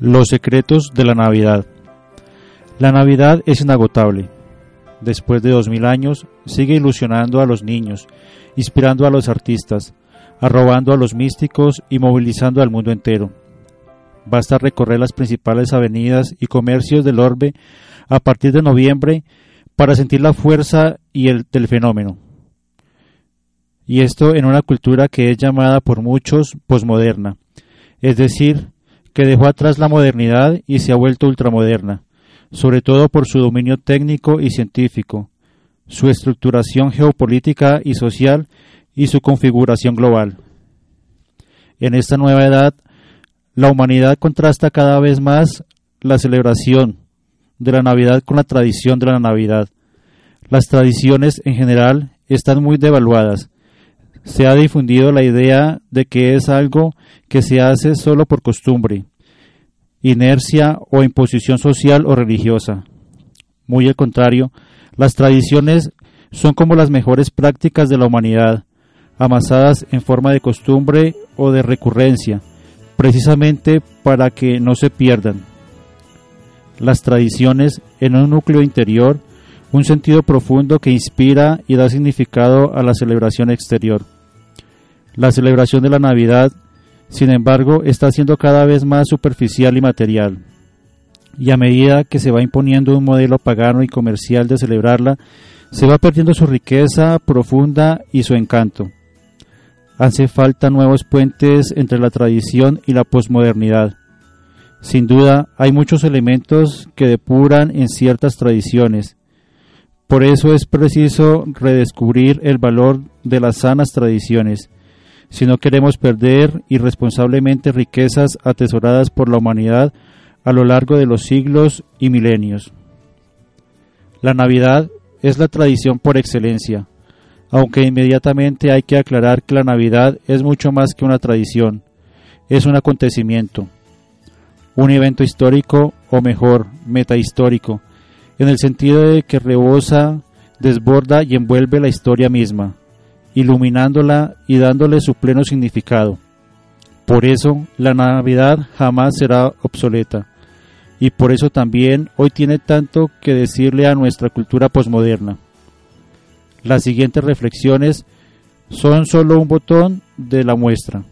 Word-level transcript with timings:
Los 0.00 0.28
secretos 0.28 0.92
de 0.94 1.04
la 1.04 1.14
Navidad. 1.14 1.66
La 2.78 2.90
Navidad 2.90 3.42
es 3.44 3.60
inagotable. 3.60 4.30
Después 5.02 5.42
de 5.42 5.50
dos 5.50 5.68
mil 5.68 5.84
años, 5.84 6.26
sigue 6.46 6.76
ilusionando 6.76 7.42
a 7.42 7.44
los 7.44 7.62
niños, 7.62 8.06
inspirando 8.56 9.06
a 9.06 9.10
los 9.10 9.28
artistas, 9.28 9.92
arrobando 10.40 10.94
a 10.94 10.96
los 10.96 11.14
místicos 11.14 11.82
y 11.90 11.98
movilizando 11.98 12.62
al 12.62 12.70
mundo 12.70 12.90
entero. 12.92 13.30
Basta 14.24 14.56
recorrer 14.56 14.98
las 15.00 15.12
principales 15.12 15.74
avenidas 15.74 16.34
y 16.40 16.46
comercios 16.46 17.04
del 17.04 17.20
orbe 17.20 17.52
a 18.08 18.20
partir 18.20 18.52
de 18.52 18.62
noviembre 18.62 19.22
para 19.76 19.94
sentir 19.94 20.22
la 20.22 20.32
fuerza 20.32 20.96
y 21.12 21.28
el 21.28 21.44
del 21.52 21.68
fenómeno. 21.68 22.16
Y 23.86 24.00
esto 24.00 24.34
en 24.34 24.46
una 24.46 24.62
cultura 24.62 25.08
que 25.08 25.30
es 25.30 25.36
llamada 25.36 25.82
por 25.82 26.00
muchos 26.00 26.56
posmoderna, 26.66 27.36
es 28.00 28.16
decir, 28.16 28.70
que 29.12 29.26
dejó 29.26 29.46
atrás 29.46 29.78
la 29.78 29.88
modernidad 29.88 30.60
y 30.66 30.78
se 30.78 30.92
ha 30.92 30.96
vuelto 30.96 31.26
ultramoderna, 31.26 32.02
sobre 32.52 32.82
todo 32.82 33.08
por 33.08 33.26
su 33.26 33.38
dominio 33.38 33.76
técnico 33.76 34.40
y 34.40 34.50
científico, 34.50 35.30
su 35.86 36.08
estructuración 36.08 36.92
geopolítica 36.92 37.80
y 37.84 37.94
social 37.94 38.48
y 38.94 39.08
su 39.08 39.20
configuración 39.20 39.94
global. 39.94 40.38
En 41.78 41.94
esta 41.94 42.16
nueva 42.16 42.44
edad, 42.44 42.74
la 43.54 43.70
humanidad 43.70 44.16
contrasta 44.18 44.70
cada 44.70 45.00
vez 45.00 45.20
más 45.20 45.64
la 46.00 46.18
celebración 46.18 46.98
de 47.58 47.72
la 47.72 47.82
Navidad 47.82 48.22
con 48.24 48.36
la 48.36 48.44
tradición 48.44 48.98
de 48.98 49.06
la 49.06 49.18
Navidad. 49.18 49.68
Las 50.48 50.66
tradiciones 50.66 51.40
en 51.44 51.54
general 51.54 52.16
están 52.26 52.62
muy 52.62 52.76
devaluadas. 52.76 53.50
Se 54.24 54.46
ha 54.46 54.54
difundido 54.54 55.12
la 55.12 55.24
idea 55.24 55.80
de 55.90 56.04
que 56.04 56.34
es 56.34 56.48
algo 56.48 56.94
que 57.28 57.42
se 57.42 57.60
hace 57.60 57.94
solo 57.94 58.26
por 58.26 58.42
costumbre, 58.42 59.04
inercia 60.02 60.78
o 60.90 61.02
imposición 61.02 61.58
social 61.58 62.04
o 62.06 62.14
religiosa. 62.14 62.84
Muy 63.66 63.88
al 63.88 63.96
contrario, 63.96 64.52
las 64.96 65.14
tradiciones 65.14 65.90
son 66.32 66.54
como 66.54 66.74
las 66.74 66.90
mejores 66.90 67.30
prácticas 67.30 67.88
de 67.88 67.98
la 67.98 68.06
humanidad, 68.06 68.64
amasadas 69.18 69.86
en 69.90 70.00
forma 70.00 70.32
de 70.32 70.40
costumbre 70.40 71.14
o 71.36 71.52
de 71.52 71.62
recurrencia, 71.62 72.40
precisamente 72.96 73.80
para 74.02 74.30
que 74.30 74.60
no 74.60 74.74
se 74.74 74.90
pierdan. 74.90 75.42
Las 76.78 77.02
tradiciones 77.02 77.82
en 78.00 78.16
un 78.16 78.30
núcleo 78.30 78.62
interior, 78.62 79.20
un 79.72 79.84
sentido 79.84 80.22
profundo 80.22 80.78
que 80.78 80.90
inspira 80.90 81.60
y 81.66 81.76
da 81.76 81.88
significado 81.88 82.74
a 82.74 82.82
la 82.82 82.94
celebración 82.94 83.50
exterior. 83.50 84.02
La 85.14 85.32
celebración 85.32 85.82
de 85.82 85.90
la 85.90 85.98
Navidad 85.98 86.52
sin 87.10 87.30
embargo, 87.30 87.82
está 87.84 88.10
siendo 88.12 88.36
cada 88.36 88.64
vez 88.64 88.84
más 88.84 89.08
superficial 89.08 89.76
y 89.76 89.80
material. 89.80 90.38
Y 91.38 91.50
a 91.50 91.56
medida 91.56 92.04
que 92.04 92.20
se 92.20 92.30
va 92.30 92.40
imponiendo 92.40 92.96
un 92.96 93.04
modelo 93.04 93.38
pagano 93.38 93.82
y 93.82 93.88
comercial 93.88 94.46
de 94.46 94.56
celebrarla, 94.56 95.18
se 95.72 95.86
va 95.86 95.98
perdiendo 95.98 96.34
su 96.34 96.46
riqueza 96.46 97.18
profunda 97.18 98.00
y 98.12 98.22
su 98.22 98.34
encanto. 98.34 98.90
Hace 99.98 100.28
falta 100.28 100.70
nuevos 100.70 101.04
puentes 101.04 101.72
entre 101.76 101.98
la 101.98 102.10
tradición 102.10 102.80
y 102.86 102.94
la 102.94 103.04
posmodernidad. 103.04 103.96
Sin 104.80 105.06
duda, 105.06 105.48
hay 105.58 105.72
muchos 105.72 106.04
elementos 106.04 106.88
que 106.94 107.06
depuran 107.06 107.76
en 107.76 107.88
ciertas 107.88 108.36
tradiciones. 108.36 109.16
Por 110.06 110.24
eso 110.24 110.54
es 110.54 110.64
preciso 110.64 111.44
redescubrir 111.46 112.40
el 112.44 112.58
valor 112.58 113.00
de 113.24 113.40
las 113.40 113.58
sanas 113.58 113.90
tradiciones 113.90 114.70
si 115.30 115.46
no 115.46 115.58
queremos 115.58 115.96
perder 115.96 116.62
irresponsablemente 116.68 117.72
riquezas 117.72 118.36
atesoradas 118.42 119.10
por 119.10 119.28
la 119.28 119.38
humanidad 119.38 119.92
a 120.44 120.52
lo 120.52 120.64
largo 120.64 120.98
de 120.98 121.06
los 121.06 121.22
siglos 121.22 121.84
y 121.98 122.10
milenios. 122.10 122.72
La 124.22 124.34
Navidad 124.34 124.90
es 125.22 125.38
la 125.38 125.48
tradición 125.48 125.98
por 125.98 126.18
excelencia, 126.18 126.86
aunque 127.50 127.82
inmediatamente 127.82 128.72
hay 128.72 128.82
que 128.82 128.98
aclarar 128.98 129.42
que 129.42 129.54
la 129.54 129.62
Navidad 129.62 130.18
es 130.26 130.42
mucho 130.42 130.72
más 130.72 130.94
que 130.94 131.04
una 131.04 131.18
tradición, 131.18 131.82
es 132.48 132.66
un 132.66 132.76
acontecimiento, 132.76 133.68
un 134.74 134.90
evento 134.90 135.22
histórico 135.22 135.94
o 136.10 136.20
mejor, 136.20 136.66
metahistórico, 136.86 137.80
en 138.38 138.48
el 138.48 138.58
sentido 138.58 139.12
de 139.12 139.22
que 139.22 139.38
rebosa, 139.38 140.22
desborda 140.58 141.22
y 141.22 141.36
envuelve 141.36 141.78
la 141.78 141.88
historia 141.88 142.28
misma 142.28 142.74
iluminándola 143.34 144.34
y 144.46 144.58
dándole 144.58 145.00
su 145.00 145.14
pleno 145.14 145.44
significado. 145.44 146.18
Por 147.06 147.24
eso 147.24 147.66
la 147.76 147.94
Navidad 147.94 148.68
jamás 148.76 149.14
será 149.18 149.52
obsoleta 149.62 150.26
y 151.00 151.10
por 151.10 151.32
eso 151.32 151.50
también 151.50 152.10
hoy 152.16 152.30
tiene 152.30 152.58
tanto 152.58 153.10
que 153.20 153.34
decirle 153.34 153.86
a 153.86 153.94
nuestra 153.94 154.28
cultura 154.28 154.68
posmoderna. 154.68 155.38
Las 156.62 156.84
siguientes 156.84 157.24
reflexiones 157.24 158.04
son 158.68 159.06
solo 159.06 159.40
un 159.40 159.48
botón 159.48 160.02
de 160.16 160.44
la 160.44 160.54
muestra. 160.54 161.02